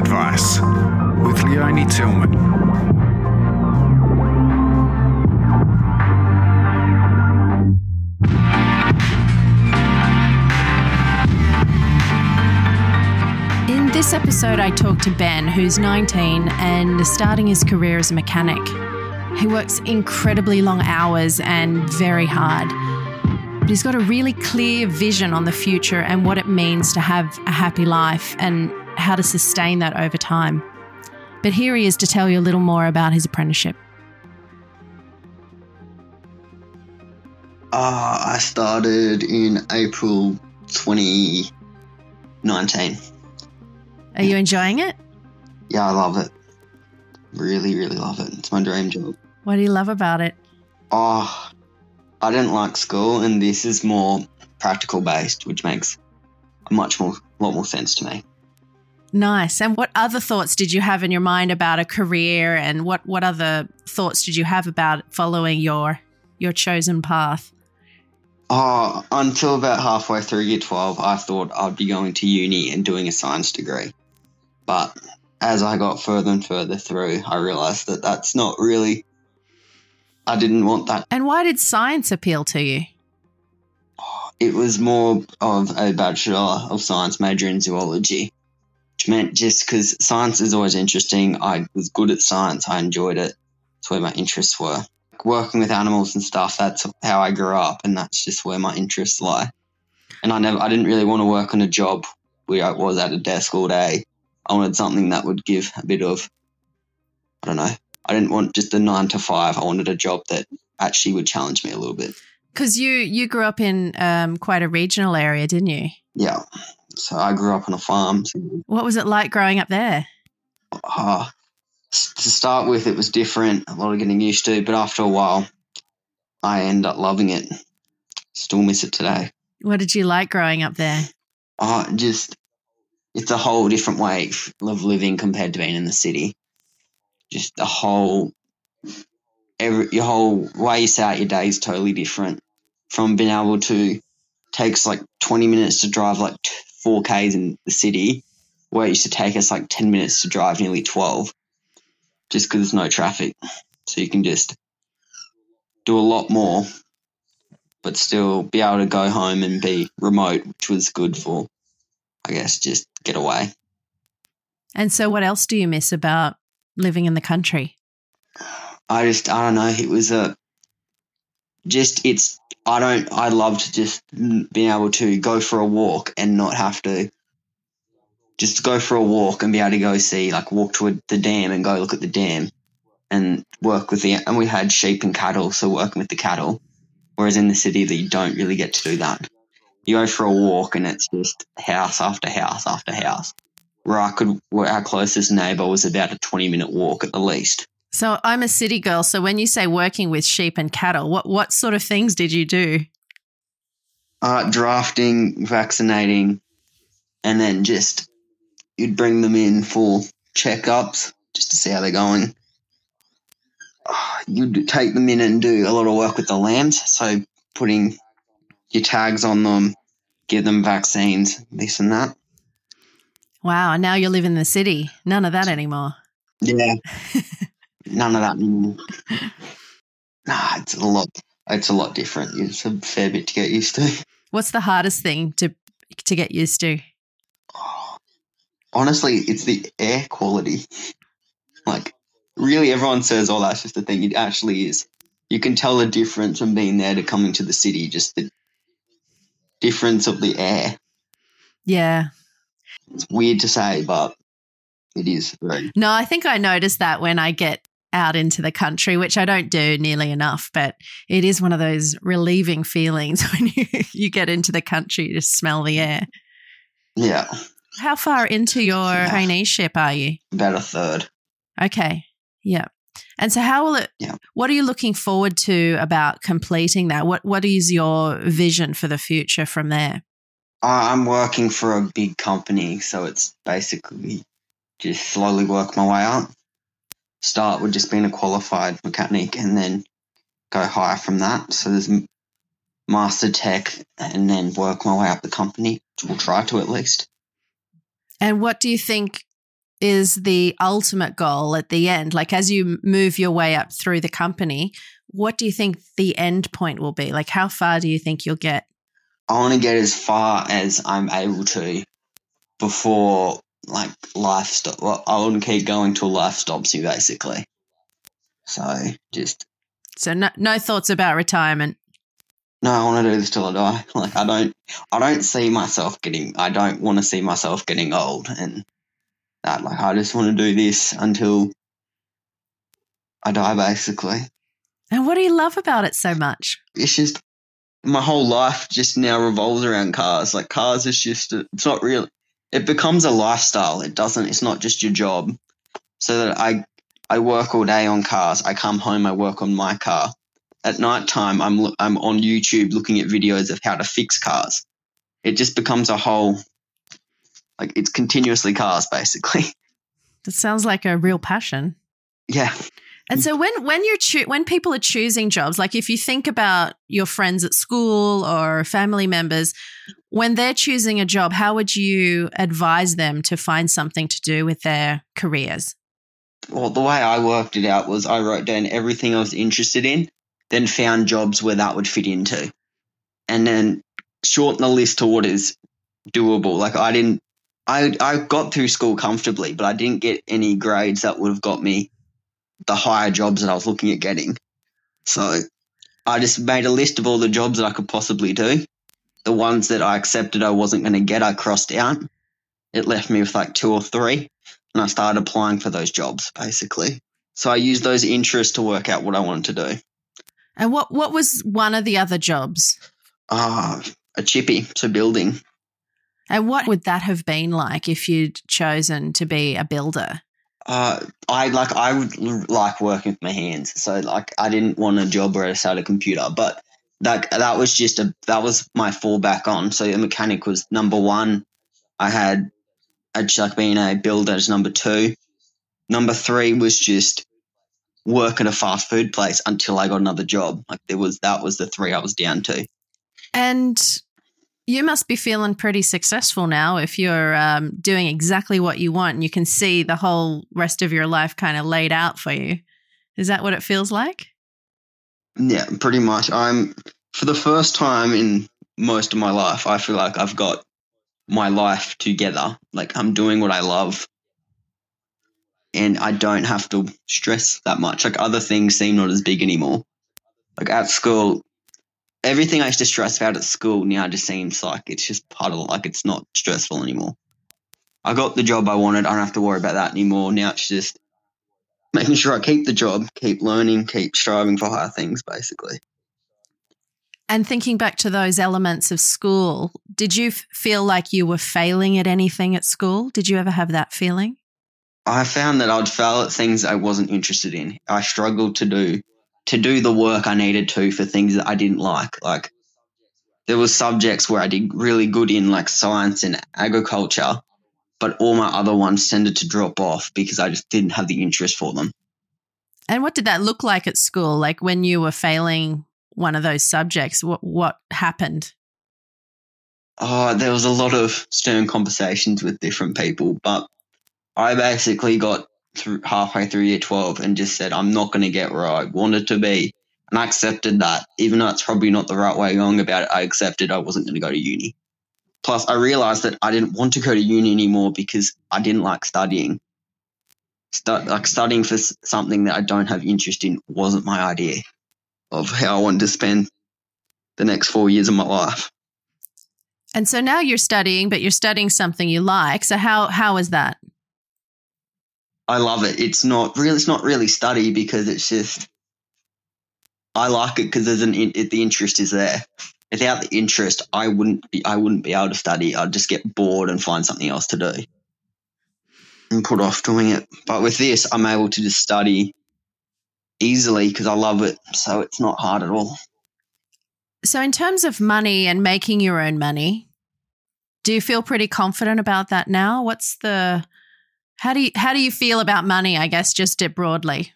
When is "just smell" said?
265.14-265.62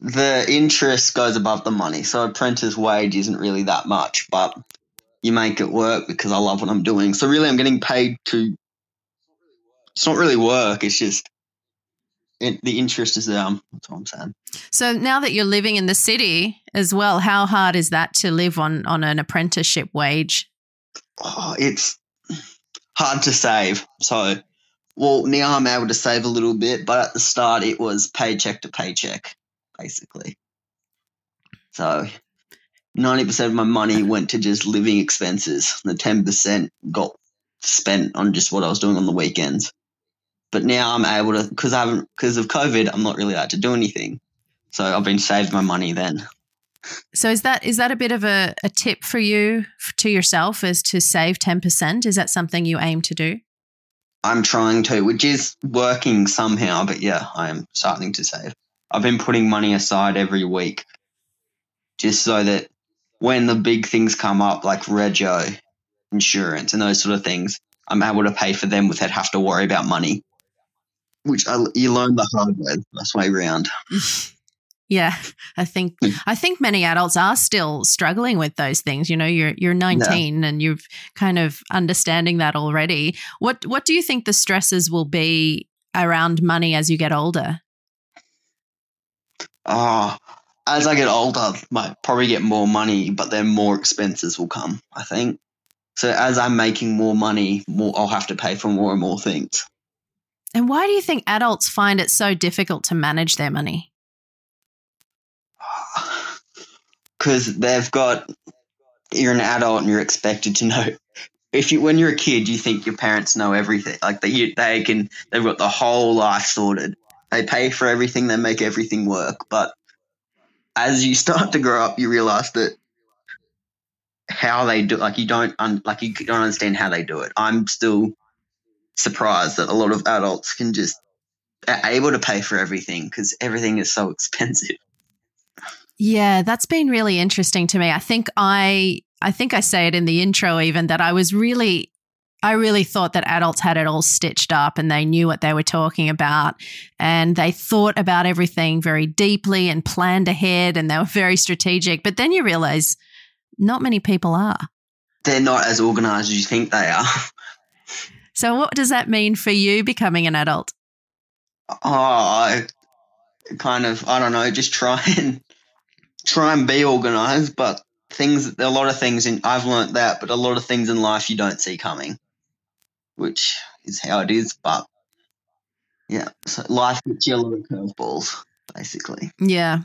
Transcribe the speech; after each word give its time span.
the 0.00 0.44
interest 0.48 1.14
goes 1.14 1.36
above 1.36 1.64
the 1.64 1.70
money. 1.70 2.02
So 2.02 2.24
apprentice 2.24 2.76
wage 2.76 3.16
isn't 3.16 3.36
really 3.36 3.64
that 3.64 3.86
much, 3.86 4.28
but 4.30 4.58
you 5.22 5.32
make 5.32 5.60
it 5.60 5.68
work 5.68 6.06
because 6.08 6.32
I 6.32 6.38
love 6.38 6.60
what 6.60 6.70
I'm 6.70 6.82
doing. 6.82 7.14
So 7.14 7.28
really, 7.28 7.48
I'm 7.48 7.56
getting 7.56 7.80
paid 7.80 8.16
to. 8.26 8.56
it's 9.92 10.06
not 10.06 10.16
really 10.16 10.36
work. 10.36 10.84
It's 10.84 10.98
just 10.98 11.28
it, 12.40 12.60
the 12.62 12.78
interest 12.78 13.16
is 13.16 13.26
there. 13.26 13.48
That's 13.72 13.88
what 13.88 13.96
I'm 13.96 14.06
saying. 14.06 14.34
So 14.70 14.92
now 14.92 15.20
that 15.20 15.32
you're 15.32 15.44
living 15.44 15.76
in 15.76 15.86
the 15.86 15.94
city 15.94 16.60
as 16.74 16.92
well, 16.92 17.20
how 17.20 17.46
hard 17.46 17.76
is 17.76 17.90
that 17.90 18.12
to 18.14 18.30
live 18.30 18.58
on 18.58 18.84
on 18.86 19.04
an 19.04 19.18
apprenticeship 19.18 19.88
wage? 19.92 20.50
Oh, 21.22 21.54
it's 21.58 21.98
hard 22.98 23.22
to 23.22 23.32
save. 23.32 23.86
So, 24.02 24.36
well, 24.96 25.26
now 25.26 25.54
I'm 25.54 25.66
able 25.66 25.88
to 25.88 25.94
save 25.94 26.24
a 26.24 26.28
little 26.28 26.54
bit, 26.54 26.86
but 26.86 27.06
at 27.06 27.12
the 27.12 27.20
start 27.20 27.62
it 27.62 27.78
was 27.78 28.08
paycheck 28.08 28.62
to 28.62 28.68
paycheck, 28.68 29.36
basically. 29.78 30.36
So, 31.72 32.06
ninety 32.94 33.26
percent 33.26 33.50
of 33.50 33.54
my 33.54 33.64
money 33.64 34.02
went 34.02 34.30
to 34.30 34.38
just 34.38 34.66
living 34.66 34.98
expenses. 34.98 35.80
The 35.84 35.94
ten 35.94 36.24
percent 36.24 36.72
got 36.90 37.14
spent 37.60 38.16
on 38.16 38.32
just 38.32 38.52
what 38.52 38.64
I 38.64 38.68
was 38.68 38.78
doing 38.78 38.96
on 38.96 39.06
the 39.06 39.12
weekends. 39.12 39.72
But 40.50 40.64
now 40.64 40.94
I'm 40.94 41.04
able 41.04 41.40
to 41.40 41.48
because 41.48 41.74
I 41.74 41.80
haven't 41.80 42.08
because 42.16 42.38
of 42.38 42.48
COVID, 42.48 42.90
I'm 42.92 43.02
not 43.02 43.16
really 43.16 43.34
allowed 43.34 43.50
to 43.50 43.60
do 43.60 43.74
anything. 43.74 44.20
So 44.70 44.84
I've 44.84 45.04
been 45.04 45.18
saved 45.18 45.52
my 45.52 45.60
money 45.60 45.92
then. 45.92 46.26
So 47.14 47.30
is 47.30 47.42
that 47.42 47.64
is 47.64 47.76
that 47.76 47.90
a 47.90 47.96
bit 47.96 48.12
of 48.12 48.24
a, 48.24 48.54
a 48.64 48.70
tip 48.70 49.04
for 49.04 49.18
you 49.18 49.66
to 49.98 50.08
yourself 50.08 50.64
is 50.64 50.82
to 50.84 51.00
save 51.00 51.38
ten 51.38 51.60
percent? 51.60 52.06
Is 52.06 52.14
that 52.14 52.30
something 52.30 52.64
you 52.64 52.78
aim 52.78 53.02
to 53.02 53.14
do? 53.14 53.40
I'm 54.26 54.42
trying 54.42 54.82
to, 54.84 55.02
which 55.02 55.24
is 55.24 55.54
working 55.62 56.26
somehow, 56.26 56.84
but 56.84 57.00
yeah, 57.00 57.26
I 57.34 57.48
am 57.48 57.64
starting 57.72 58.12
to 58.14 58.24
save. 58.24 58.52
I've 58.90 59.02
been 59.02 59.18
putting 59.18 59.48
money 59.48 59.72
aside 59.72 60.16
every 60.16 60.44
week 60.44 60.84
just 61.98 62.24
so 62.24 62.42
that 62.42 62.66
when 63.20 63.46
the 63.46 63.54
big 63.54 63.86
things 63.86 64.16
come 64.16 64.42
up 64.42 64.64
like 64.64 64.82
rego, 64.82 65.56
insurance, 66.10 66.72
and 66.72 66.82
those 66.82 67.00
sort 67.00 67.14
of 67.14 67.22
things, 67.22 67.60
I'm 67.86 68.02
able 68.02 68.24
to 68.24 68.32
pay 68.32 68.52
for 68.52 68.66
them 68.66 68.88
without 68.88 69.10
have 69.10 69.30
to 69.30 69.40
worry 69.40 69.64
about 69.64 69.86
money. 69.86 70.22
Which 71.22 71.46
I, 71.46 71.64
you 71.74 71.92
learn 71.92 72.16
the 72.16 72.28
hard 72.32 72.58
way, 72.58 72.74
the 72.92 73.06
way 73.14 73.28
around. 73.28 73.68
Yeah, 74.88 75.14
I 75.56 75.64
think 75.64 75.96
Hmm. 76.02 76.10
I 76.26 76.34
think 76.34 76.60
many 76.60 76.84
adults 76.84 77.16
are 77.16 77.36
still 77.36 77.84
struggling 77.84 78.38
with 78.38 78.54
those 78.56 78.82
things. 78.82 79.10
You 79.10 79.16
know, 79.16 79.26
you're 79.26 79.54
you're 79.56 79.74
19 79.74 80.44
and 80.44 80.62
you're 80.62 80.76
kind 81.14 81.38
of 81.38 81.60
understanding 81.70 82.38
that 82.38 82.54
already. 82.56 83.16
What 83.38 83.66
what 83.66 83.84
do 83.84 83.92
you 83.92 84.02
think 84.02 84.24
the 84.24 84.32
stresses 84.32 84.90
will 84.90 85.04
be 85.04 85.68
around 85.94 86.42
money 86.42 86.74
as 86.74 86.88
you 86.90 86.98
get 86.98 87.12
older? 87.12 87.60
Oh, 89.64 90.16
as 90.66 90.86
I 90.86 90.94
get 90.94 91.08
older, 91.08 91.40
I 91.40 91.60
might 91.70 91.94
probably 92.02 92.28
get 92.28 92.42
more 92.42 92.68
money, 92.68 93.10
but 93.10 93.30
then 93.30 93.48
more 93.48 93.74
expenses 93.76 94.38
will 94.38 94.48
come, 94.48 94.80
I 94.92 95.02
think. 95.02 95.38
So 95.96 96.10
as 96.10 96.38
I'm 96.38 96.56
making 96.56 96.96
more 96.96 97.14
money, 97.14 97.64
more 97.66 97.92
I'll 97.96 98.06
have 98.06 98.26
to 98.28 98.36
pay 98.36 98.54
for 98.54 98.68
more 98.68 98.92
and 98.92 99.00
more 99.00 99.18
things. 99.18 99.64
And 100.54 100.68
why 100.68 100.86
do 100.86 100.92
you 100.92 101.00
think 101.00 101.24
adults 101.26 101.68
find 101.68 102.00
it 102.00 102.10
so 102.10 102.34
difficult 102.34 102.84
to 102.84 102.94
manage 102.94 103.36
their 103.36 103.50
money? 103.50 103.92
Because 107.26 107.56
they've 107.56 107.90
got, 107.90 108.30
you're 109.12 109.34
an 109.34 109.40
adult 109.40 109.80
and 109.80 109.90
you're 109.90 110.00
expected 110.00 110.54
to 110.56 110.66
know. 110.66 110.86
If 111.52 111.72
you, 111.72 111.80
when 111.80 111.98
you're 111.98 112.12
a 112.12 112.14
kid, 112.14 112.48
you 112.48 112.56
think 112.56 112.86
your 112.86 112.96
parents 112.96 113.34
know 113.34 113.52
everything. 113.52 113.98
Like 114.00 114.20
they, 114.20 114.52
they 114.52 114.84
can, 114.84 115.10
they've 115.32 115.42
got 115.42 115.58
the 115.58 115.68
whole 115.68 116.14
life 116.14 116.44
sorted. 116.44 116.94
They 117.32 117.42
pay 117.42 117.70
for 117.70 117.88
everything. 117.88 118.28
They 118.28 118.36
make 118.36 118.62
everything 118.62 119.06
work. 119.06 119.48
But 119.48 119.74
as 120.76 121.04
you 121.04 121.14
start 121.16 121.50
to 121.52 121.58
grow 121.58 121.82
up, 121.82 121.98
you 121.98 122.08
realize 122.10 122.52
that 122.52 122.76
how 124.30 124.66
they 124.66 124.82
do, 124.82 124.96
like 124.96 125.18
you 125.18 125.26
don't, 125.26 125.52
un, 125.58 125.82
like 125.84 126.02
you 126.02 126.14
don't 126.14 126.42
understand 126.42 126.76
how 126.76 126.90
they 126.90 127.02
do 127.02 127.22
it. 127.22 127.32
I'm 127.36 127.66
still 127.66 128.12
surprised 128.94 129.56
that 129.56 129.68
a 129.68 129.74
lot 129.74 129.90
of 129.90 130.06
adults 130.06 130.54
can 130.54 130.74
just 130.74 131.00
are 131.66 131.80
able 131.86 132.12
to 132.12 132.20
pay 132.20 132.40
for 132.40 132.56
everything 132.56 133.06
because 133.06 133.36
everything 133.40 133.78
is 133.78 133.92
so 133.92 134.10
expensive. 134.10 134.76
Yeah, 135.98 136.42
that's 136.42 136.66
been 136.66 136.88
really 136.88 137.18
interesting 137.18 137.66
to 137.68 137.78
me. 137.78 137.90
I 137.90 137.98
think 137.98 138.28
I 138.36 139.00
I 139.22 139.32
think 139.32 139.54
I 139.54 139.60
say 139.60 139.86
it 139.86 139.94
in 139.94 140.04
the 140.04 140.20
intro 140.20 140.60
even 140.60 140.88
that 140.88 141.00
I 141.00 141.12
was 141.12 141.32
really 141.32 141.90
I 142.42 142.52
really 142.52 142.84
thought 142.84 143.14
that 143.14 143.26
adults 143.26 143.60
had 143.60 143.76
it 143.76 143.86
all 143.86 144.02
stitched 144.02 144.52
up 144.52 144.78
and 144.78 144.90
they 144.90 145.04
knew 145.04 145.26
what 145.26 145.40
they 145.40 145.54
were 145.54 145.62
talking 145.62 146.10
about 146.10 146.54
and 146.98 147.34
they 147.34 147.50
thought 147.50 147.98
about 147.98 148.26
everything 148.26 148.82
very 148.82 149.06
deeply 149.06 149.70
and 149.70 149.84
planned 149.84 150.28
ahead 150.28 150.76
and 150.76 150.90
they 150.90 150.98
were 150.98 151.04
very 151.04 151.36
strategic. 151.36 152.02
But 152.02 152.18
then 152.18 152.32
you 152.32 152.44
realize 152.44 152.96
not 153.58 153.80
many 153.80 154.00
people 154.00 154.34
are. 154.34 154.58
They're 155.24 155.40
not 155.40 155.66
as 155.66 155.80
organized 155.80 156.30
as 156.30 156.38
you 156.38 156.44
think 156.44 156.70
they 156.70 156.88
are. 156.88 157.04
So 158.34 158.54
what 158.54 158.74
does 158.74 158.90
that 158.90 159.08
mean 159.08 159.34
for 159.34 159.50
you 159.50 159.82
becoming 159.82 160.26
an 160.26 160.36
adult? 160.36 160.74
Oh, 161.70 161.78
I 161.82 162.66
kind 163.56 163.86
of, 163.86 164.06
I 164.06 164.18
don't 164.18 164.32
know, 164.32 164.50
just 164.50 164.74
try 164.74 165.02
and 165.16 165.40
try 166.26 166.52
and 166.52 166.66
be 166.66 166.84
organized. 166.84 167.56
But 167.56 167.80
things, 168.10 168.54
a 168.58 168.70
lot 168.70 168.88
of 168.88 168.98
things, 168.98 169.26
in 169.26 169.40
I've 169.44 169.64
learnt 169.64 169.94
that, 169.94 170.20
but 170.20 170.30
a 170.30 170.34
lot 170.34 170.56
of 170.56 170.64
things 170.64 170.90
in 170.90 171.00
life 171.00 171.30
you 171.30 171.36
don't 171.36 171.60
see 171.60 171.78
coming, 171.78 172.18
which 173.16 173.56
is 173.84 174.00
how 174.00 174.20
it 174.20 174.30
is. 174.30 174.54
But 174.62 174.86
yeah, 176.08 176.28
so 176.46 176.64
life 176.68 177.00
gets 177.06 177.26
you 177.26 177.34
a 177.34 177.36
lot 177.36 177.54
of 177.54 177.60
curveballs, 177.60 178.44
basically. 178.74 179.30
Yeah. 179.38 179.80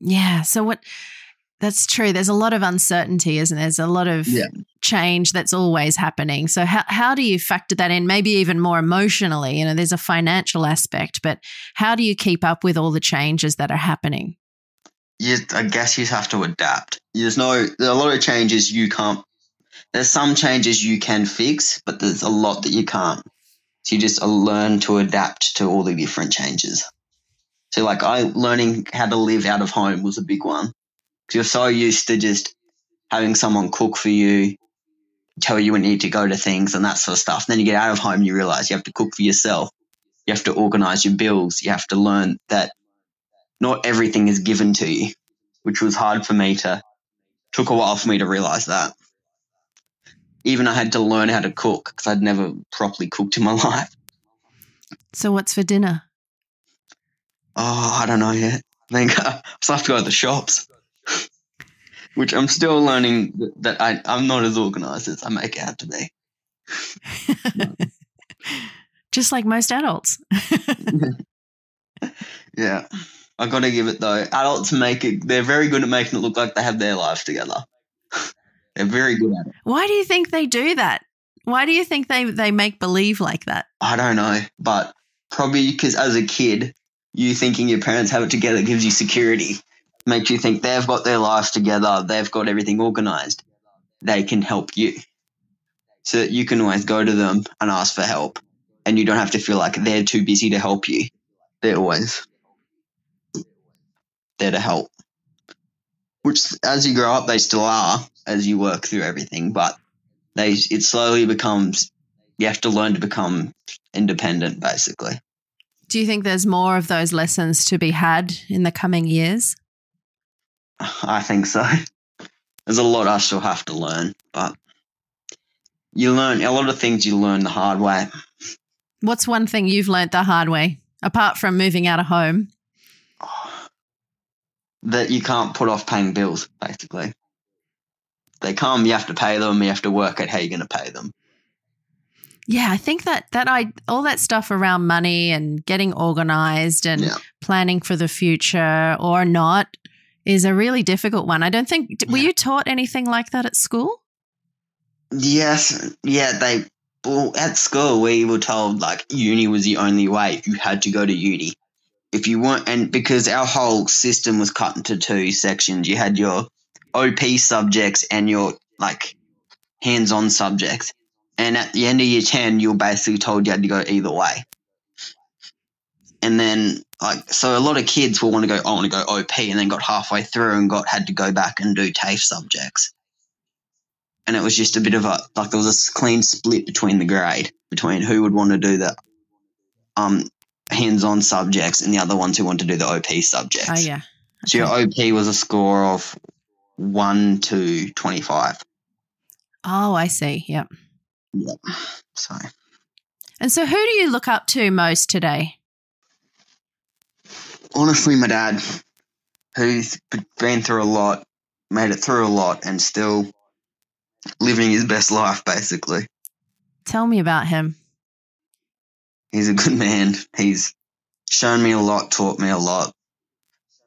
Yeah. 0.00 0.42
So 0.42 0.64
what 0.64 0.82
that's 1.58 1.86
true. 1.86 2.12
There's 2.12 2.28
a 2.28 2.34
lot 2.34 2.52
of 2.52 2.62
uncertainty, 2.62 3.38
isn't 3.38 3.56
there? 3.56 3.64
There's 3.64 3.78
a 3.78 3.86
lot 3.86 4.08
of 4.08 4.28
Yeah. 4.28 4.44
change 4.82 5.32
that's 5.32 5.54
always 5.54 5.96
happening. 5.96 6.48
So 6.48 6.66
how 6.66 6.84
how 6.88 7.14
do 7.14 7.22
you 7.22 7.38
factor 7.38 7.74
that 7.76 7.90
in? 7.90 8.06
Maybe 8.06 8.30
even 8.30 8.60
more 8.60 8.78
emotionally. 8.78 9.58
You 9.58 9.64
know, 9.64 9.74
there's 9.74 9.92
a 9.92 9.98
financial 9.98 10.66
aspect, 10.66 11.22
but 11.22 11.38
how 11.74 11.94
do 11.94 12.02
you 12.02 12.14
keep 12.14 12.44
up 12.44 12.62
with 12.62 12.76
all 12.76 12.90
the 12.90 13.00
changes 13.00 13.56
that 13.56 13.70
are 13.70 13.78
happening? 13.78 14.36
You, 15.18 15.36
I 15.52 15.62
guess 15.62 15.98
you 15.98 16.06
have 16.06 16.28
to 16.30 16.42
adapt. 16.42 17.00
There's 17.14 17.38
no, 17.38 17.66
there 17.78 17.88
are 17.88 17.92
a 17.92 17.98
lot 17.98 18.14
of 18.14 18.20
changes 18.20 18.70
you 18.70 18.88
can't. 18.88 19.24
There's 19.92 20.10
some 20.10 20.34
changes 20.34 20.84
you 20.84 20.98
can 20.98 21.24
fix, 21.24 21.80
but 21.86 22.00
there's 22.00 22.22
a 22.22 22.28
lot 22.28 22.62
that 22.62 22.72
you 22.72 22.84
can't. 22.84 23.22
So 23.84 23.94
you 23.94 24.00
just 24.00 24.22
uh, 24.22 24.26
learn 24.26 24.80
to 24.80 24.98
adapt 24.98 25.56
to 25.56 25.66
all 25.66 25.84
the 25.84 25.94
different 25.94 26.32
changes. 26.32 26.84
So 27.70 27.84
like 27.84 28.02
I 28.02 28.22
learning 28.22 28.86
how 28.92 29.06
to 29.06 29.16
live 29.16 29.46
out 29.46 29.62
of 29.62 29.70
home 29.70 30.02
was 30.02 30.18
a 30.18 30.22
big 30.22 30.44
one. 30.44 30.72
Because 31.26 31.34
you're 31.34 31.44
so 31.44 31.66
used 31.68 32.08
to 32.08 32.16
just 32.16 32.54
having 33.10 33.34
someone 33.34 33.70
cook 33.70 33.96
for 33.96 34.08
you, 34.08 34.56
tell 35.40 35.58
you 35.58 35.72
when 35.72 35.84
you 35.84 35.90
need 35.90 36.00
to 36.02 36.10
go 36.10 36.26
to 36.26 36.36
things 36.36 36.74
and 36.74 36.84
that 36.84 36.98
sort 36.98 37.14
of 37.14 37.20
stuff. 37.20 37.46
And 37.46 37.52
then 37.52 37.60
you 37.60 37.64
get 37.66 37.76
out 37.76 37.92
of 37.92 37.98
home 37.98 38.22
you 38.22 38.34
realize 38.34 38.70
you 38.70 38.76
have 38.76 38.84
to 38.84 38.92
cook 38.92 39.14
for 39.14 39.22
yourself. 39.22 39.70
You 40.26 40.34
have 40.34 40.44
to 40.44 40.54
organize 40.54 41.04
your 41.04 41.14
bills. 41.14 41.62
You 41.62 41.70
have 41.70 41.86
to 41.88 41.96
learn 41.96 42.38
that 42.48 42.72
not 43.60 43.86
everything 43.86 44.28
is 44.28 44.40
given 44.40 44.72
to 44.74 44.90
you, 44.90 45.12
which 45.62 45.80
was 45.82 45.94
hard 45.94 46.26
for 46.26 46.34
me 46.34 46.56
to, 46.56 46.82
took 47.52 47.70
a 47.70 47.74
while 47.74 47.96
for 47.96 48.08
me 48.08 48.18
to 48.18 48.26
realize 48.26 48.66
that. 48.66 48.92
Even 50.44 50.68
I 50.68 50.74
had 50.74 50.92
to 50.92 51.00
learn 51.00 51.28
how 51.28 51.40
to 51.40 51.50
cook 51.50 51.90
because 51.90 52.06
I'd 52.06 52.22
never 52.22 52.52
properly 52.70 53.08
cooked 53.08 53.36
in 53.36 53.44
my 53.44 53.52
life. 53.64 53.94
So 55.12 55.32
what's 55.32 55.54
for 55.54 55.62
dinner? 55.62 56.02
Oh, 57.56 57.98
I 58.02 58.06
don't 58.06 58.20
know 58.20 58.32
yet. 58.32 58.60
I 58.92 58.94
think 58.94 59.18
I 59.24 59.42
still 59.62 59.76
have 59.76 59.84
to 59.86 59.88
go 59.92 59.98
to 59.98 60.04
the 60.04 60.10
shops, 60.10 60.68
which 62.14 62.34
I'm 62.34 62.48
still 62.48 62.80
learning 62.82 63.32
that- 63.60 63.80
I, 63.80 64.00
I'm 64.04 64.26
not 64.26 64.44
as 64.44 64.58
organized 64.58 65.08
as 65.08 65.24
I 65.24 65.30
make 65.30 65.58
out 65.58 65.78
to 65.78 65.86
be. 65.88 66.10
Just 69.12 69.32
like 69.32 69.46
most 69.46 69.72
adults. 69.72 70.18
Yeah. 72.56 72.86
I 73.38 73.46
got 73.46 73.60
to 73.60 73.70
give 73.70 73.88
it 73.88 74.00
though. 74.00 74.24
Adults 74.32 74.72
make 74.72 75.04
it, 75.04 75.26
they're 75.26 75.42
very 75.42 75.68
good 75.68 75.82
at 75.82 75.88
making 75.88 76.18
it 76.18 76.22
look 76.22 76.36
like 76.36 76.54
they 76.54 76.62
have 76.62 76.78
their 76.78 76.94
lives 76.94 77.24
together. 77.24 77.64
they're 78.74 78.86
very 78.86 79.16
good 79.16 79.32
at 79.38 79.48
it. 79.48 79.54
Why 79.64 79.86
do 79.86 79.92
you 79.92 80.04
think 80.04 80.30
they 80.30 80.46
do 80.46 80.74
that? 80.76 81.02
Why 81.44 81.64
do 81.64 81.72
you 81.72 81.84
think 81.84 82.08
they 82.08 82.24
they 82.24 82.50
make 82.50 82.80
believe 82.80 83.20
like 83.20 83.44
that? 83.44 83.66
I 83.80 83.94
don't 83.96 84.16
know, 84.16 84.40
but 84.58 84.92
probably 85.30 85.70
because 85.70 85.94
as 85.94 86.16
a 86.16 86.26
kid, 86.26 86.74
you 87.14 87.34
thinking 87.34 87.68
your 87.68 87.80
parents 87.80 88.10
have 88.10 88.24
it 88.24 88.30
together 88.30 88.62
gives 88.62 88.84
you 88.84 88.90
security, 88.90 89.56
makes 90.06 90.28
you 90.28 90.38
think 90.38 90.62
they've 90.62 90.86
got 90.86 91.04
their 91.04 91.18
lives 91.18 91.52
together, 91.52 92.04
they've 92.06 92.30
got 92.30 92.48
everything 92.48 92.80
organized, 92.80 93.44
they 94.02 94.24
can 94.24 94.42
help 94.42 94.76
you. 94.76 94.98
So 96.04 96.18
that 96.18 96.30
you 96.30 96.44
can 96.46 96.60
always 96.60 96.84
go 96.84 97.04
to 97.04 97.12
them 97.12 97.44
and 97.60 97.70
ask 97.70 97.94
for 97.94 98.02
help, 98.02 98.38
and 98.84 98.98
you 98.98 99.04
don't 99.04 99.16
have 99.16 99.32
to 99.32 99.38
feel 99.38 99.56
like 99.58 99.74
they're 99.76 100.04
too 100.04 100.24
busy 100.24 100.50
to 100.50 100.58
help 100.58 100.88
you. 100.88 101.08
They're 101.62 101.76
always 101.76 102.26
there 104.38 104.50
to 104.50 104.58
help. 104.60 104.90
Which, 106.22 106.54
as 106.64 106.86
you 106.86 106.94
grow 106.94 107.12
up, 107.12 107.26
they 107.26 107.38
still 107.38 107.60
are 107.60 107.98
as 108.26 108.46
you 108.46 108.58
work 108.58 108.84
through 108.86 109.02
everything, 109.02 109.52
but 109.52 109.76
they 110.36 110.50
it 110.50 110.82
slowly 110.82 111.26
becomes 111.26 111.90
you 112.38 112.46
have 112.46 112.60
to 112.60 112.68
learn 112.68 112.94
to 112.94 113.00
become 113.00 113.52
independent 113.94 114.60
basically 114.60 115.18
Do 115.88 115.98
you 115.98 116.06
think 116.06 116.22
there's 116.22 116.46
more 116.46 116.76
of 116.76 116.86
those 116.86 117.12
lessons 117.12 117.64
to 117.66 117.78
be 117.78 117.90
had 117.90 118.34
in 118.48 118.62
the 118.62 118.70
coming 118.70 119.06
years? 119.06 119.56
i 121.02 121.22
think 121.22 121.46
so 121.46 121.64
there's 122.66 122.78
a 122.78 122.82
lot 122.82 123.08
i 123.08 123.16
still 123.18 123.40
have 123.40 123.64
to 123.64 123.72
learn 123.72 124.12
but 124.32 124.54
you 125.94 126.12
learn 126.12 126.42
a 126.42 126.52
lot 126.52 126.68
of 126.68 126.78
things 126.78 127.06
you 127.06 127.16
learn 127.16 127.42
the 127.42 127.50
hard 127.50 127.80
way 127.80 128.06
What's 129.02 129.28
one 129.28 129.46
thing 129.46 129.68
you've 129.68 129.88
learnt 129.88 130.12
the 130.12 130.22
hard 130.22 130.48
way, 130.48 130.80
apart 131.02 131.36
from 131.36 131.58
moving 131.58 131.86
out 131.86 132.00
of 132.00 132.06
home? 132.06 132.48
That 134.84 135.10
you 135.10 135.20
can't 135.20 135.54
put 135.54 135.68
off 135.68 135.86
paying 135.86 136.12
bills, 136.12 136.48
basically. 136.60 137.12
They 138.40 138.52
come, 138.54 138.84
you 138.86 138.92
have 138.92 139.06
to 139.06 139.14
pay 139.14 139.38
them, 139.38 139.62
you 139.62 139.68
have 139.68 139.82
to 139.82 139.90
work 139.90 140.20
out 140.20 140.28
how 140.28 140.38
you're 140.38 140.56
going 140.56 140.66
to 140.66 140.78
pay 140.78 140.90
them. 140.90 141.10
Yeah, 142.48 142.68
I 142.70 142.76
think 142.76 143.02
that 143.04 143.26
that 143.32 143.48
I 143.48 143.72
all 143.88 144.02
that 144.02 144.20
stuff 144.20 144.52
around 144.52 144.86
money 144.86 145.32
and 145.32 145.64
getting 145.66 145.92
organized 145.92 146.86
and 146.86 147.00
Yeah. 147.00 147.16
planning 147.40 147.80
for 147.80 147.96
the 147.96 148.06
future 148.06 148.96
or 149.00 149.24
not 149.24 149.76
is 150.24 150.44
a 150.44 150.54
really 150.54 150.84
difficult 150.84 151.26
one. 151.26 151.42
I 151.42 151.50
don't 151.50 151.68
think 151.68 152.04
were 152.08 152.18
Yeah. 152.18 152.24
you 152.24 152.32
taught 152.32 152.68
anything 152.68 153.04
like 153.06 153.30
that 153.30 153.46
at 153.46 153.56
school? 153.56 154.02
Yes, 155.10 155.94
yeah, 156.04 156.38
they. 156.38 156.64
Well, 157.04 157.32
at 157.36 157.56
school, 157.56 158.00
we 158.00 158.24
were 158.24 158.38
told 158.38 158.80
like 158.80 159.04
uni 159.10 159.46
was 159.48 159.64
the 159.64 159.76
only 159.76 160.08
way. 160.08 160.42
You 160.44 160.54
had 160.54 160.82
to 160.82 160.90
go 160.90 161.06
to 161.06 161.12
uni. 161.12 161.52
If 162.12 162.28
you 162.28 162.40
weren't, 162.40 162.68
and 162.68 162.90
because 162.90 163.28
our 163.28 163.46
whole 163.46 163.88
system 163.88 164.38
was 164.38 164.50
cut 164.50 164.76
into 164.76 164.96
two 164.96 165.32
sections, 165.32 165.88
you 165.88 165.96
had 165.96 166.18
your 166.18 166.46
OP 166.94 167.20
subjects 167.38 168.06
and 168.10 168.30
your 168.30 168.54
like 168.78 169.16
hands-on 169.82 170.30
subjects. 170.30 170.92
And 171.38 171.56
at 171.56 171.72
the 171.72 171.86
end 171.86 172.00
of 172.00 172.06
year 172.06 172.22
ten, 172.22 172.60
you 172.60 172.70
were 172.72 172.78
basically 172.78 173.18
told 173.18 173.46
you 173.46 173.52
had 173.52 173.62
to 173.62 173.68
go 173.68 173.82
either 173.86 174.10
way. 174.10 174.44
And 176.22 176.40
then, 176.40 176.82
like, 177.00 177.30
so 177.30 177.56
a 177.56 177.60
lot 177.60 177.78
of 177.78 177.86
kids 177.86 178.22
will 178.22 178.32
want 178.32 178.44
to 178.44 178.48
go, 178.48 178.56
I 178.56 178.72
want 178.72 178.84
to 178.84 178.90
go 178.90 179.04
OP, 179.06 179.38
and 179.38 179.58
then 179.58 179.68
got 179.68 179.82
halfway 179.82 180.22
through 180.22 180.56
and 180.56 180.70
got 180.70 180.88
had 180.88 181.08
to 181.08 181.12
go 181.12 181.30
back 181.32 181.60
and 181.60 181.76
do 181.76 181.92
TAFE 181.92 182.20
subjects 182.20 182.94
and 184.26 184.36
it 184.36 184.42
was 184.42 184.56
just 184.56 184.76
a 184.76 184.80
bit 184.80 184.94
of 184.94 185.04
a 185.04 185.18
like 185.34 185.50
there 185.50 185.58
was 185.58 185.88
a 185.88 185.92
clean 185.92 186.22
split 186.22 186.66
between 186.66 186.98
the 186.98 187.04
grade 187.04 187.52
between 187.70 188.02
who 188.02 188.22
would 188.22 188.34
want 188.34 188.50
to 188.50 188.58
do 188.58 188.76
the 188.76 188.94
um 189.96 190.28
hands-on 190.70 191.22
subjects 191.22 191.82
and 191.82 191.92
the 191.92 191.98
other 191.98 192.16
ones 192.16 192.36
who 192.36 192.44
want 192.44 192.60
to 192.60 192.66
do 192.66 192.76
the 192.76 192.86
OP 192.86 193.06
subjects. 193.06 193.70
Oh 193.70 193.78
yeah. 193.78 194.00
So 194.46 194.58
your 194.58 194.66
OP 194.66 195.12
was 195.12 195.28
a 195.28 195.34
score 195.34 195.84
of 195.84 196.18
one 196.76 197.38
to 197.42 197.90
twenty-five. 197.92 198.58
Oh, 199.64 199.94
I 199.94 200.06
see. 200.06 200.44
Yep. 200.46 200.68
Yep. 201.32 201.56
So 202.14 202.34
And 203.40 203.52
so 203.52 203.66
who 203.66 203.76
do 203.76 203.92
you 203.98 204.10
look 204.10 204.28
up 204.28 204.46
to 204.48 204.70
most 204.70 205.10
today? 205.10 205.56
honestly, 207.76 208.16
my 208.16 208.26
dad, 208.26 208.60
who's 209.54 210.00
been 210.38 210.62
through 210.62 210.82
a 210.82 210.84
lot, 210.84 211.24
made 211.70 211.90
it 211.90 211.96
through 211.96 212.26
a 212.26 212.28
lot, 212.28 212.64
and 212.64 212.80
still 212.80 213.30
living 214.40 214.70
his 214.70 214.84
best 214.84 215.12
life, 215.12 215.44
basically. 215.44 216.06
Tell 216.84 217.06
me 217.06 217.18
about 217.18 217.46
him. 217.46 217.76
He's 219.36 219.50
a 219.50 219.54
good 219.54 219.74
man. 219.74 220.14
He's 220.34 220.74
shown 221.28 221.62
me 221.62 221.72
a 221.72 221.78
lot, 221.78 222.10
taught 222.10 222.38
me 222.38 222.48
a 222.48 222.56
lot. 222.56 222.90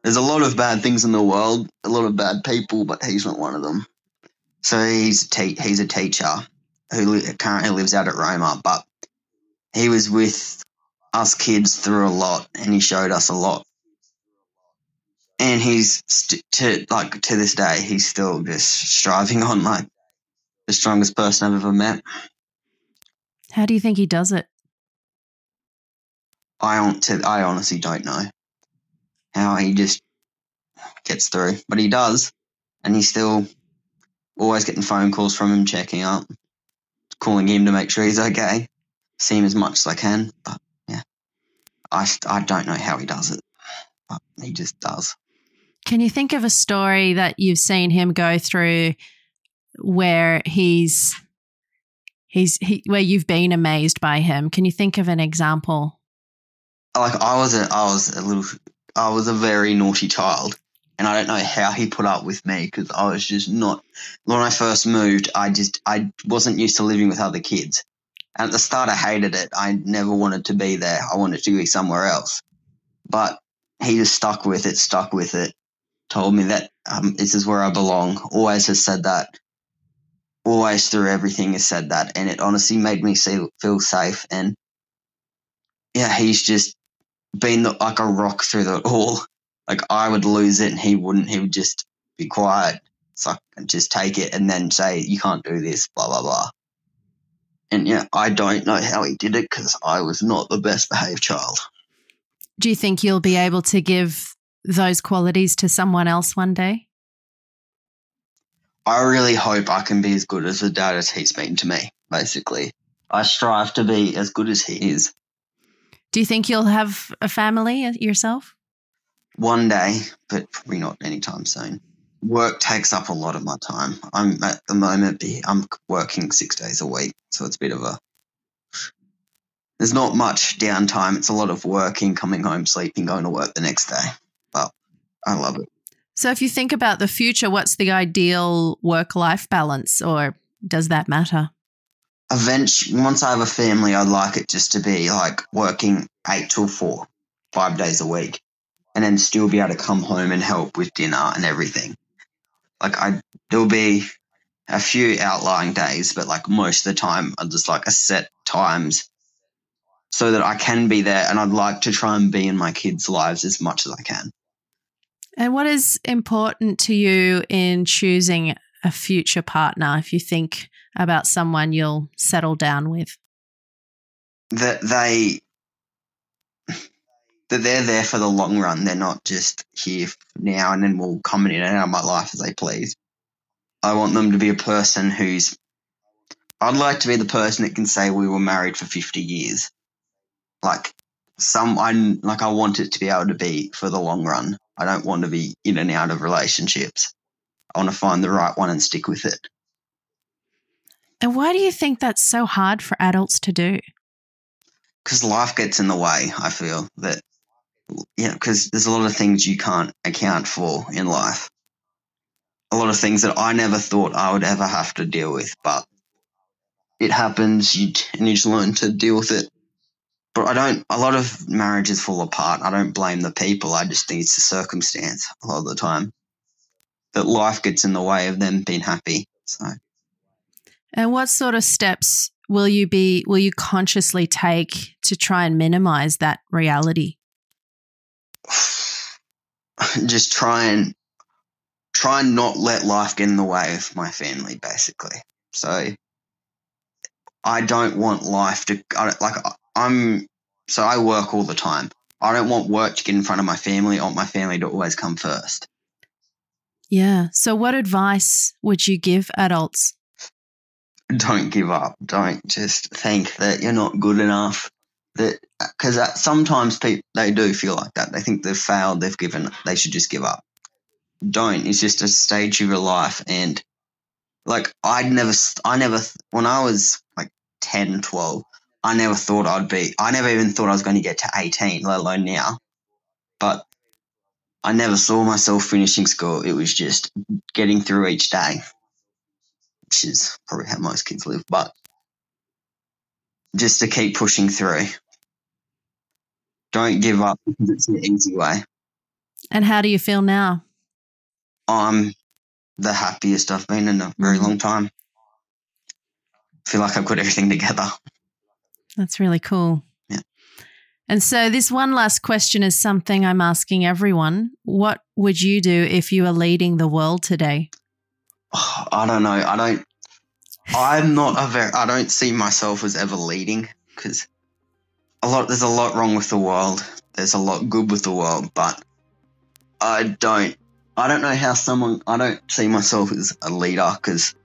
There's 0.03 0.15
a 0.15 0.21
lot 0.21 0.43
of 0.43 0.55
bad 0.55 0.83
things 0.83 1.05
in 1.05 1.11
the 1.11 1.23
world, 1.23 1.67
a 1.83 1.89
lot 1.89 2.05
of 2.05 2.15
bad 2.15 2.43
people, 2.45 2.85
but 2.85 3.03
he's 3.03 3.25
not 3.25 3.39
one 3.39 3.55
of 3.55 3.63
them. 3.63 3.83
So 4.61 4.77
he's 4.85 5.25
a 5.25 5.29
te- 5.29 5.57
he's 5.59 5.79
a 5.79 5.87
teacher 5.87 6.35
who 6.93 7.13
li- 7.13 7.33
currently 7.39 7.71
lives 7.71 7.95
out 7.95 8.07
at 8.07 8.13
Roma, 8.13 8.61
but 8.63 8.83
he 9.73 9.89
was 9.89 10.07
with 10.07 10.61
us 11.13 11.33
kids 11.33 11.79
through 11.79 12.07
a 12.07 12.13
lot, 12.13 12.47
and 12.53 12.71
he 12.71 12.79
showed 12.79 13.09
us 13.09 13.29
a 13.29 13.33
lot. 13.33 13.65
And 15.39 15.59
he's 15.59 16.03
st- 16.05 16.43
to 16.51 16.85
like 16.91 17.21
to 17.21 17.35
this 17.35 17.55
day, 17.55 17.81
he's 17.81 18.07
still 18.07 18.43
just 18.43 18.69
striving 18.69 19.41
on 19.51 19.63
like 19.63 19.87
the 20.67 20.73
strongest 20.73 21.15
person 21.15 21.51
I've 21.51 21.61
ever 21.61 21.73
met. 21.73 22.03
How 23.51 23.65
do 23.65 23.73
you 23.73 23.79
think 23.79 23.97
he 23.97 24.05
does 24.05 24.31
it? 24.31 24.45
I 26.61 26.77
I 27.25 27.43
honestly 27.43 27.79
don't 27.79 28.05
know 28.05 28.23
how 29.33 29.55
he 29.55 29.73
just 29.73 30.01
gets 31.05 31.29
through, 31.29 31.57
but 31.67 31.79
he 31.79 31.87
does, 31.87 32.31
and 32.83 32.95
he's 32.95 33.09
still 33.09 33.47
always 34.37 34.65
getting 34.65 34.81
phone 34.81 35.11
calls 35.11 35.35
from 35.35 35.53
him, 35.53 35.65
checking 35.65 36.01
up, 36.01 36.25
calling 37.19 37.47
him 37.47 37.65
to 37.65 37.71
make 37.71 37.89
sure 37.89 38.03
he's 38.03 38.19
okay. 38.19 38.67
See 39.19 39.37
him 39.37 39.45
as 39.45 39.55
much 39.55 39.73
as 39.73 39.87
I 39.87 39.95
can, 39.95 40.31
but 40.43 40.57
yeah, 40.87 41.01
I 41.91 42.07
I 42.25 42.41
don't 42.41 42.67
know 42.67 42.73
how 42.73 42.97
he 42.97 43.05
does 43.05 43.31
it, 43.31 43.41
but 44.07 44.21
he 44.41 44.53
just 44.53 44.79
does. 44.79 45.15
Can 45.85 46.01
you 46.01 46.09
think 46.09 46.33
of 46.33 46.43
a 46.43 46.49
story 46.49 47.13
that 47.13 47.35
you've 47.37 47.57
seen 47.57 47.89
him 47.89 48.13
go 48.13 48.37
through 48.37 48.93
where 49.79 50.41
he's 50.45 51.15
he's 52.27 52.57
he, 52.57 52.83
where 52.85 53.01
you've 53.01 53.27
been 53.27 53.51
amazed 53.51 53.99
by 53.99 54.19
him? 54.19 54.49
Can 54.49 54.65
you 54.65 54.71
think 54.71 54.97
of 54.97 55.07
an 55.07 55.19
example? 55.19 55.98
Like 56.97 57.21
I 57.21 57.37
was 57.37 57.53
a 57.53 57.67
I 57.71 57.85
was 57.85 58.15
a 58.15 58.21
little 58.21 58.43
I 58.95 59.09
was 59.09 59.27
a 59.27 59.33
very 59.33 59.73
naughty 59.73 60.07
child. 60.07 60.55
And 60.97 61.07
I 61.07 61.13
don't 61.13 61.27
know 61.27 61.41
how 61.41 61.71
he 61.71 61.87
put 61.87 62.05
up 62.05 62.25
with 62.25 62.45
me 62.45 62.65
because 62.65 62.91
I 62.91 63.09
was 63.09 63.25
just 63.25 63.49
not. 63.49 63.85
When 64.25 64.37
I 64.37 64.49
first 64.49 64.85
moved, 64.85 65.29
I 65.33 65.49
just 65.49 65.81
I 65.85 66.11
wasn't 66.25 66.59
used 66.59 66.75
to 66.77 66.83
living 66.83 67.07
with 67.07 67.21
other 67.21 67.39
kids. 67.39 67.85
And 68.37 68.47
at 68.47 68.51
the 68.51 68.59
start, 68.59 68.89
I 68.89 68.95
hated 68.95 69.33
it. 69.33 69.49
I 69.53 69.79
never 69.81 70.13
wanted 70.13 70.45
to 70.45 70.53
be 70.53 70.75
there. 70.75 70.99
I 71.01 71.15
wanted 71.15 71.41
to 71.43 71.57
be 71.57 71.65
somewhere 71.65 72.05
else. 72.05 72.41
But 73.09 73.39
he 73.81 73.95
just 73.95 74.13
stuck 74.13 74.45
with 74.45 74.65
it, 74.65 74.77
stuck 74.77 75.13
with 75.13 75.35
it. 75.35 75.53
Told 76.09 76.35
me 76.35 76.43
that 76.43 76.69
um, 76.91 77.15
this 77.15 77.33
is 77.33 77.45
where 77.45 77.63
I 77.63 77.71
belong. 77.71 78.17
Always 78.31 78.67
has 78.67 78.83
said 78.83 79.03
that. 79.03 79.29
Always 80.43 80.89
through 80.89 81.09
everything 81.09 81.53
has 81.53 81.65
said 81.65 81.89
that, 81.89 82.17
and 82.17 82.29
it 82.29 82.39
honestly 82.39 82.77
made 82.77 83.03
me 83.03 83.15
see, 83.15 83.45
feel 83.61 83.79
safe. 83.79 84.25
And 84.31 84.55
yeah, 85.93 86.13
he's 86.13 86.41
just 86.41 86.75
been 87.37 87.63
the, 87.63 87.75
like 87.79 87.99
a 87.99 88.05
rock 88.05 88.43
through 88.43 88.65
the 88.65 88.79
all. 88.79 89.19
Like 89.67 89.81
I 89.89 90.09
would 90.09 90.25
lose 90.25 90.59
it, 90.59 90.71
and 90.71 90.79
he 90.79 90.95
wouldn't. 90.95 91.29
He 91.29 91.39
would 91.39 91.53
just 91.53 91.85
be 92.17 92.27
quiet, 92.27 92.81
suck, 93.13 93.41
and 93.55 93.69
just 93.69 93.91
take 93.91 94.17
it, 94.17 94.33
and 94.33 94.49
then 94.49 94.71
say, 94.71 94.99
"You 94.99 95.19
can't 95.19 95.43
do 95.43 95.59
this." 95.59 95.87
Blah 95.95 96.07
blah 96.07 96.21
blah. 96.21 96.49
And 97.71 97.87
yeah, 97.87 98.05
I 98.11 98.29
don't 98.29 98.65
know 98.65 98.81
how 98.81 99.03
he 99.03 99.15
did 99.15 99.35
it 99.35 99.47
because 99.49 99.77
I 99.83 100.01
was 100.01 100.23
not 100.23 100.49
the 100.49 100.57
best 100.57 100.89
behaved 100.89 101.21
child. 101.21 101.59
Do 102.59 102.69
you 102.69 102.75
think 102.75 103.03
you'll 103.03 103.19
be 103.19 103.35
able 103.35 103.61
to 103.63 103.79
give 103.79 104.35
those 104.65 105.01
qualities 105.01 105.55
to 105.57 105.69
someone 105.69 106.07
else 106.07 106.35
one 106.35 106.53
day? 106.53 106.87
I 108.85 109.03
really 109.03 109.35
hope 109.35 109.69
I 109.69 109.83
can 109.83 110.01
be 110.01 110.13
as 110.13 110.25
good 110.25 110.45
as 110.45 110.61
the 110.61 110.69
dad 110.69 110.95
as 110.95 111.11
he's 111.11 111.31
been 111.31 111.55
to 111.57 111.67
me. 111.67 111.91
Basically, 112.09 112.71
I 113.09 113.21
strive 113.21 113.73
to 113.75 113.83
be 113.83 114.15
as 114.17 114.31
good 114.31 114.49
as 114.49 114.63
he 114.63 114.91
is. 114.91 115.13
Do 116.11 116.19
you 116.19 116.25
think 116.25 116.49
you'll 116.49 116.63
have 116.63 117.13
a 117.21 117.29
family 117.29 117.87
yourself? 117.99 118.55
One 119.35 119.69
day, 119.69 119.99
but 120.27 120.51
probably 120.51 120.79
not 120.79 120.97
anytime 121.03 121.45
soon. 121.45 121.81
Work 122.21 122.59
takes 122.59 122.91
up 122.91 123.09
a 123.09 123.13
lot 123.13 123.35
of 123.35 123.43
my 123.43 123.55
time. 123.61 123.93
I'm 124.11 124.43
at 124.43 124.61
the 124.67 124.73
moment, 124.73 125.23
I'm 125.47 125.65
working 125.87 126.31
six 126.31 126.55
days 126.55 126.81
a 126.81 126.87
week, 126.87 127.13
so 127.31 127.45
it's 127.45 127.55
a 127.55 127.59
bit 127.59 127.71
of 127.71 127.81
a. 127.83 127.97
There's 129.77 129.93
not 129.93 130.15
much 130.15 130.57
downtime. 130.57 131.15
It's 131.15 131.29
a 131.29 131.33
lot 131.33 131.49
of 131.49 131.63
working, 131.63 132.15
coming 132.15 132.43
home, 132.43 132.65
sleeping, 132.65 133.05
going 133.05 133.23
to 133.23 133.29
work 133.29 133.53
the 133.53 133.61
next 133.61 133.87
day. 133.87 134.09
But 134.51 134.71
I 135.25 135.39
love 135.39 135.55
it. 135.55 135.69
So, 136.15 136.31
if 136.31 136.41
you 136.41 136.49
think 136.49 136.73
about 136.73 136.99
the 136.99 137.07
future, 137.07 137.49
what's 137.49 137.77
the 137.77 137.91
ideal 137.91 138.77
work 138.81 139.15
life 139.15 139.47
balance, 139.47 140.01
or 140.01 140.35
does 140.67 140.89
that 140.89 141.07
matter? 141.07 141.51
Eventually, 142.31 143.01
once 143.01 143.23
I 143.23 143.31
have 143.31 143.41
a 143.41 143.45
family, 143.45 143.95
I'd 143.95 144.07
like 144.07 144.37
it 144.37 144.47
just 144.47 144.73
to 144.73 144.79
be 144.79 145.09
like 145.09 145.41
working 145.51 146.07
eight 146.29 146.49
till 146.49 146.67
four, 146.67 147.07
five 147.53 147.77
days 147.77 148.01
a 148.01 148.07
week, 148.07 148.41
and 148.93 149.03
then 149.03 149.17
still 149.17 149.49
be 149.49 149.59
able 149.59 149.69
to 149.69 149.75
come 149.75 150.03
home 150.03 150.31
and 150.31 150.41
help 150.41 150.77
with 150.77 150.93
dinner 150.93 151.31
and 151.35 151.43
everything. 151.43 151.95
Like 152.81 152.97
I, 152.97 153.21
there'll 153.49 153.67
be 153.67 154.03
a 154.67 154.79
few 154.79 155.17
outlying 155.19 155.73
days, 155.73 156.13
but 156.13 156.27
like 156.27 156.47
most 156.47 156.85
of 156.85 156.93
the 156.93 156.99
time, 156.99 157.33
I 157.39 157.45
just 157.45 157.67
like 157.67 157.87
a 157.87 157.91
set 157.91 158.29
times 158.45 159.09
so 160.11 160.31
that 160.31 160.41
I 160.41 160.55
can 160.55 160.87
be 160.87 161.01
there, 161.01 161.25
and 161.27 161.39
I'd 161.39 161.49
like 161.49 161.81
to 161.81 161.91
try 161.91 162.15
and 162.15 162.31
be 162.31 162.47
in 162.47 162.57
my 162.57 162.71
kids' 162.71 163.09
lives 163.09 163.43
as 163.43 163.61
much 163.61 163.85
as 163.85 163.93
I 163.93 164.01
can. 164.01 164.31
And 165.37 165.53
what 165.53 165.67
is 165.67 165.99
important 166.03 166.79
to 166.79 166.93
you 166.93 167.43
in 167.49 167.85
choosing 167.85 168.55
a 168.83 168.91
future 168.91 169.41
partner 169.41 169.97
if 169.97 170.11
you 170.13 170.19
think 170.19 170.69
about 170.95 171.27
someone 171.27 171.73
you'll 171.73 172.09
settle 172.17 172.55
down 172.55 172.89
with? 172.89 173.17
That 174.51 174.81
they 174.81 175.39
that 177.49 177.63
they're 177.63 177.83
there 177.83 178.03
for 178.03 178.19
the 178.19 178.27
long 178.27 178.59
run. 178.59 178.83
They're 178.83 178.95
not 178.95 179.23
just 179.23 179.65
here 179.73 180.07
now 180.37 180.73
and 180.73 180.83
then 180.83 180.97
will 180.97 181.19
come 181.23 181.45
in 181.47 181.53
and 181.53 181.63
out 181.63 181.83
of 181.83 181.89
my 181.89 182.01
life 182.01 182.33
as 182.33 182.39
they 182.39 182.53
please. 182.53 182.95
I 183.81 183.93
want 183.93 184.13
them 184.13 184.31
to 184.31 184.37
be 184.37 184.49
a 184.49 184.55
person 184.55 185.09
who's. 185.09 185.57
I'd 186.61 186.77
like 186.77 187.01
to 187.01 187.07
be 187.07 187.15
the 187.15 187.25
person 187.25 187.65
that 187.65 187.75
can 187.75 187.85
say 187.85 188.09
we 188.09 188.27
were 188.27 188.39
married 188.39 188.77
for 188.77 188.85
fifty 188.85 189.21
years. 189.21 189.69
Like 190.63 190.93
some, 191.39 191.79
I 191.79 191.91
like. 191.91 192.41
I 192.41 192.51
want 192.51 192.79
it 192.79 192.93
to 192.93 192.99
be 192.99 193.09
able 193.09 193.27
to 193.27 193.35
be 193.35 193.71
for 193.73 193.89
the 193.89 193.99
long 193.99 194.23
run. 194.23 194.57
I 194.77 194.85
don't 194.85 195.05
want 195.05 195.23
to 195.23 195.29
be 195.29 195.55
in 195.63 195.77
and 195.77 195.91
out 195.91 196.11
of 196.11 196.21
relationships. 196.21 197.13
I 197.73 197.79
want 197.79 197.89
to 197.89 197.95
find 197.95 198.23
the 198.23 198.31
right 198.31 198.57
one 198.57 198.69
and 198.69 198.81
stick 198.81 199.07
with 199.07 199.25
it. 199.25 199.39
And 201.21 201.35
why 201.35 201.53
do 201.53 201.59
you 201.59 201.71
think 201.71 201.99
that's 201.99 202.23
so 202.23 202.45
hard 202.45 202.81
for 202.81 202.95
adults 202.99 203.39
to 203.41 203.51
do? 203.51 203.79
because 205.09 205.23
life 205.23 205.55
gets 205.55 205.79
in 205.79 205.87
the 205.87 205.95
way. 205.95 206.31
I 206.37 206.51
feel 206.51 206.87
that 206.97 207.19
yeah, 208.15 208.33
because 208.33 208.69
there's 208.69 208.85
a 208.85 208.91
lot 208.91 209.07
of 209.07 209.15
things 209.15 209.47
you 209.47 209.57
can't 209.57 209.91
account 210.05 210.47
for 210.47 210.85
in 210.93 211.07
life. 211.07 211.49
A 212.71 212.77
lot 212.77 212.89
of 212.89 212.97
things 212.97 213.23
that 213.23 213.37
I 213.37 213.53
never 213.53 213.79
thought 213.79 214.13
I 214.13 214.31
would 214.31 214.43
ever 214.43 214.67
have 214.67 214.93
to 214.95 215.05
deal 215.05 215.33
with, 215.33 215.55
but 215.63 215.83
it 216.99 217.09
happens. 217.09 217.75
You 217.75 217.93
and 218.13 218.27
you 218.27 218.35
just 218.35 218.45
learn 218.45 218.73
to 218.75 218.91
deal 218.91 219.17
with 219.17 219.31
it. 219.31 219.49
But 220.35 220.47
I 220.47 220.53
don't. 220.53 220.85
A 220.91 220.99
lot 220.99 221.15
of 221.15 221.49
marriages 221.49 221.99
fall 221.99 222.21
apart. 222.21 222.61
I 222.61 222.69
don't 222.69 222.93
blame 222.93 223.21
the 223.21 223.31
people. 223.31 223.73
I 223.73 223.85
just 223.85 224.07
think 224.07 224.21
it's 224.21 224.35
the 224.35 224.41
circumstance 224.41 225.27
a 225.43 225.47
lot 225.47 225.59
of 225.59 225.65
the 225.65 225.75
time 225.75 226.11
that 227.13 227.25
life 227.25 227.63
gets 227.63 227.83
in 227.83 227.93
the 227.93 228.01
way 228.01 228.27
of 228.27 228.39
them 228.39 228.61
being 228.61 228.81
happy. 228.81 229.25
So. 229.45 229.65
And 230.93 231.11
what 231.11 231.29
sort 231.29 231.55
of 231.55 231.63
steps 231.63 232.31
will 232.47 232.67
you 232.67 232.87
be 232.87 233.23
will 233.27 233.37
you 233.37 233.51
consciously 233.51 234.27
take 234.27 234.95
to 235.03 235.15
try 235.15 235.45
and 235.45 235.57
minimize 235.57 236.17
that 236.17 236.39
reality? 236.51 237.15
Just 240.05 240.33
try 240.33 240.65
and 240.65 240.93
try 241.93 242.21
and 242.21 242.35
not 242.35 242.57
let 242.57 242.83
life 242.83 243.15
get 243.15 243.29
in 243.29 243.37
the 243.37 243.43
way 243.43 243.75
of 243.75 243.95
my 243.95 244.09
family 244.09 244.59
basically. 244.61 245.17
So 245.53 245.87
I 247.43 247.61
don't 247.61 247.97
want 247.97 248.23
life 248.23 248.65
to 248.65 248.83
I 248.97 249.13
like 249.21 249.35
I'm 249.75 250.27
so 250.67 250.83
I 250.83 250.97
work 250.97 251.33
all 251.33 251.43
the 251.43 251.55
time. 251.55 251.89
I 252.21 252.33
don't 252.33 252.49
want 252.49 252.69
work 252.69 252.95
to 252.97 253.03
get 253.03 253.15
in 253.15 253.23
front 253.23 253.39
of 253.39 253.45
my 253.45 253.55
family. 253.55 253.99
I 253.99 254.03
want 254.03 254.15
my 254.15 254.25
family 254.25 254.59
to 254.59 254.67
always 254.67 254.95
come 254.95 255.15
first. 255.15 255.67
Yeah. 256.89 257.27
So 257.31 257.55
what 257.55 257.75
advice 257.75 258.53
would 258.61 258.87
you 258.87 258.97
give 258.97 259.29
adults 259.37 259.93
don't 261.15 261.49
give 261.49 261.71
up. 261.71 261.95
Don't 262.03 262.45
just 262.47 262.91
think 262.93 263.35
that 263.37 263.61
you're 263.61 263.73
not 263.73 263.99
good 263.99 264.19
enough. 264.19 264.69
That 265.15 265.39
because 265.59 266.21
sometimes 266.21 266.77
people 266.77 267.01
they 267.15 267.31
do 267.31 267.53
feel 267.53 267.75
like 267.75 267.93
that. 267.95 268.11
They 268.11 268.21
think 268.21 268.43
they've 268.43 268.57
failed. 268.57 269.01
They've 269.01 269.17
given. 269.17 269.49
They 269.65 269.75
should 269.75 269.91
just 269.91 270.11
give 270.11 270.23
up. 270.23 270.43
Don't. 271.27 271.65
It's 271.67 271.81
just 271.81 272.01
a 272.01 272.07
stage 272.07 272.61
of 272.61 272.69
your 272.69 272.77
life, 272.77 273.23
and 273.27 273.61
like 274.45 274.71
I'd 274.83 275.11
never, 275.11 275.31
I 275.65 275.77
never 275.77 275.99
when 276.31 276.45
I 276.45 276.63
was 276.63 277.01
like 277.17 277.29
10, 277.61 278.01
12, 278.01 278.43
I 278.83 278.95
never 278.95 279.15
thought 279.15 279.47
I'd 279.47 279.67
be. 279.67 279.93
I 279.99 280.11
never 280.11 280.29
even 280.29 280.51
thought 280.51 280.69
I 280.69 280.73
was 280.73 280.83
going 280.83 280.95
to 280.95 281.01
get 281.01 281.19
to 281.19 281.31
eighteen, 281.35 281.83
let 281.83 281.99
alone 281.99 282.23
now. 282.23 282.59
But 283.39 283.65
I 284.63 284.73
never 284.73 284.97
saw 284.97 285.23
myself 285.23 285.65
finishing 285.65 286.07
school. 286.07 286.41
It 286.41 286.53
was 286.53 286.73
just 286.73 287.11
getting 287.53 287.81
through 287.81 288.07
each 288.07 288.29
day 288.29 288.61
which 289.89 290.03
is 290.05 290.37
probably 290.47 290.67
how 290.67 290.77
most 290.77 291.01
kids 291.03 291.25
live, 291.25 291.43
but 291.49 291.73
just 293.55 293.79
to 293.79 293.87
keep 293.87 294.15
pushing 294.15 294.47
through. 294.47 294.85
Don't 296.71 296.99
give 296.99 297.19
up 297.21 297.39
because 297.43 297.69
it's 297.71 297.85
the 297.87 297.97
easy 297.97 298.37
way. 298.37 298.63
And 299.49 299.65
how 299.65 299.81
do 299.81 299.89
you 299.89 299.97
feel 299.97 300.21
now? 300.21 300.63
I'm 301.67 302.13
the 302.77 302.93
happiest 302.93 303.49
I've 303.49 303.65
been 303.65 303.87
in 303.87 303.99
a 304.01 304.13
very 304.19 304.37
mm. 304.37 304.43
long 304.43 304.57
time. 304.59 304.91
I 306.67 306.69
feel 306.69 306.81
like 306.81 306.95
I've 306.95 307.05
got 307.05 307.17
everything 307.17 307.49
together. 307.49 307.87
That's 308.95 309.19
really 309.19 309.39
cool. 309.39 309.83
Yeah. 310.07 310.19
And 311.07 311.23
so, 311.23 311.49
this 311.49 311.71
one 311.71 311.93
last 311.93 312.19
question 312.19 312.61
is 312.61 312.77
something 312.77 313.25
I'm 313.25 313.41
asking 313.41 313.87
everyone. 313.87 314.51
What 314.65 315.01
would 315.15 315.41
you 315.41 315.61
do 315.61 315.87
if 315.89 316.11
you 316.11 316.21
were 316.21 316.31
leading 316.31 316.77
the 316.77 316.87
world 316.87 317.23
today? 317.23 317.71
I 318.53 319.05
don't 319.07 319.23
know. 319.23 319.31
I 319.31 319.55
don't. 319.55 319.85
I'm 320.67 321.15
not 321.15 321.41
a 321.41 321.47
very. 321.47 321.71
I 321.71 321.85
don't 321.85 322.11
see 322.11 322.31
myself 322.31 322.83
as 322.83 322.95
ever 322.95 323.15
leading 323.15 323.69
because 323.95 324.27
a 325.21 325.27
lot. 325.27 325.47
There's 325.47 325.61
a 325.61 325.67
lot 325.67 325.95
wrong 325.95 326.15
with 326.15 326.29
the 326.29 326.37
world. 326.37 326.83
There's 327.13 327.33
a 327.33 327.39
lot 327.39 327.69
good 327.69 327.91
with 327.91 328.03
the 328.03 328.11
world, 328.11 328.51
but 328.53 328.83
I 329.79 330.03
don't. 330.03 330.55
I 330.97 331.07
don't 331.07 331.21
know 331.21 331.35
how 331.35 331.53
someone. 331.53 332.01
I 332.07 332.17
don't 332.17 332.51
see 332.51 332.67
myself 332.67 333.11
as 333.11 333.37
a 333.41 333.49
leader 333.49 333.91
because 333.95 334.35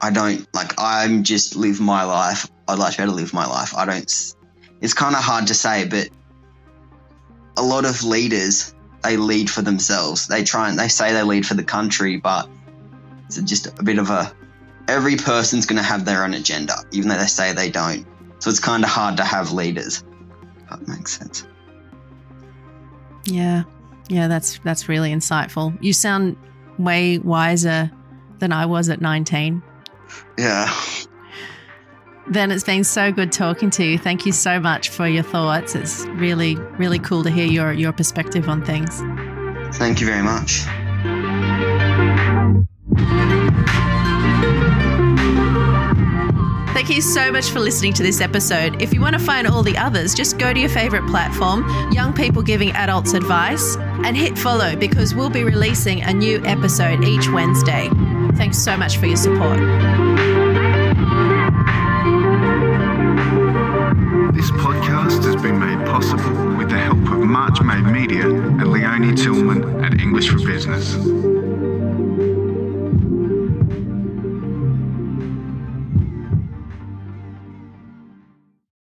I 0.00 0.10
don't 0.10 0.46
like. 0.54 0.74
I'm 0.78 1.24
just 1.24 1.56
live 1.56 1.80
my 1.80 2.04
life. 2.04 2.50
I'd 2.68 2.78
like 2.78 2.92
to 2.92 2.98
be 2.98 3.02
able 3.04 3.14
to 3.14 3.20
live 3.20 3.34
my 3.34 3.46
life. 3.46 3.76
I 3.76 3.84
don't. 3.84 4.34
It's 4.80 4.94
kind 4.94 5.16
of 5.16 5.22
hard 5.22 5.48
to 5.48 5.54
say, 5.54 5.86
but 5.86 6.08
a 7.56 7.62
lot 7.62 7.84
of 7.84 8.04
leaders 8.04 8.74
they 9.02 9.16
lead 9.16 9.50
for 9.50 9.62
themselves. 9.62 10.28
They 10.28 10.44
try 10.44 10.68
and 10.68 10.78
they 10.78 10.88
say 10.88 11.12
they 11.12 11.22
lead 11.22 11.46
for 11.46 11.54
the 11.54 11.64
country, 11.64 12.16
but 12.16 12.48
it's 13.28 13.40
just 13.42 13.66
a 13.78 13.82
bit 13.82 13.98
of 13.98 14.10
a 14.10 14.32
every 14.88 15.16
person's 15.16 15.66
going 15.66 15.76
to 15.76 15.82
have 15.82 16.04
their 16.04 16.24
own 16.24 16.34
agenda, 16.34 16.74
even 16.92 17.08
though 17.08 17.18
they 17.18 17.26
say 17.26 17.52
they 17.52 17.70
don't. 17.70 18.06
So 18.38 18.50
it's 18.50 18.60
kind 18.60 18.82
of 18.82 18.90
hard 18.90 19.16
to 19.18 19.24
have 19.24 19.52
leaders. 19.52 20.02
that 20.70 20.86
makes 20.88 21.18
sense. 21.18 21.46
Yeah, 23.24 23.64
yeah, 24.08 24.28
that's 24.28 24.58
that's 24.64 24.88
really 24.88 25.12
insightful. 25.12 25.76
You 25.82 25.92
sound 25.92 26.36
way 26.78 27.18
wiser 27.18 27.90
than 28.38 28.52
I 28.52 28.66
was 28.66 28.88
at 28.88 29.00
nineteen. 29.00 29.62
Yeah. 30.38 30.72
Then 32.30 32.50
it's 32.50 32.64
been 32.64 32.84
so 32.84 33.10
good 33.10 33.32
talking 33.32 33.70
to 33.70 33.84
you. 33.84 33.98
Thank 33.98 34.26
you 34.26 34.32
so 34.32 34.60
much 34.60 34.90
for 34.90 35.08
your 35.08 35.22
thoughts. 35.22 35.74
It's 35.74 36.04
really, 36.08 36.56
really 36.56 36.98
cool 36.98 37.22
to 37.24 37.30
hear 37.30 37.46
your 37.46 37.72
your 37.72 37.92
perspective 37.92 38.48
on 38.48 38.64
things. 38.64 39.00
Thank 39.76 40.00
you 40.00 40.06
very 40.06 40.22
much. 40.22 40.64
Thank 46.78 46.90
you 46.90 47.02
so 47.02 47.32
much 47.32 47.50
for 47.50 47.58
listening 47.58 47.92
to 47.94 48.04
this 48.04 48.20
episode. 48.20 48.80
If 48.80 48.94
you 48.94 49.00
want 49.00 49.14
to 49.14 49.18
find 49.18 49.48
all 49.48 49.64
the 49.64 49.76
others, 49.76 50.14
just 50.14 50.38
go 50.38 50.54
to 50.54 50.60
your 50.60 50.68
favorite 50.68 51.04
platform, 51.08 51.68
Young 51.90 52.12
People 52.12 52.40
Giving 52.40 52.70
Adults 52.70 53.14
Advice, 53.14 53.76
and 54.04 54.16
hit 54.16 54.38
follow 54.38 54.76
because 54.76 55.12
we'll 55.12 55.28
be 55.28 55.42
releasing 55.42 56.02
a 56.02 56.12
new 56.12 56.40
episode 56.44 57.02
each 57.02 57.28
Wednesday. 57.30 57.88
Thanks 58.36 58.58
so 58.58 58.76
much 58.76 58.98
for 58.98 59.06
your 59.06 59.16
support. 59.16 59.58
This 64.36 64.48
podcast 64.52 65.24
has 65.24 65.34
been 65.42 65.58
made 65.58 65.84
possible 65.84 66.56
with 66.56 66.70
the 66.70 66.78
help 66.78 66.98
of 67.10 67.18
March 67.18 67.60
Made 67.60 67.86
Media 67.86 68.30
and 68.30 68.70
Leonie 68.70 69.16
Tillman 69.16 69.84
at 69.84 70.00
English 70.00 70.28
for 70.28 70.38
Business. 70.46 71.17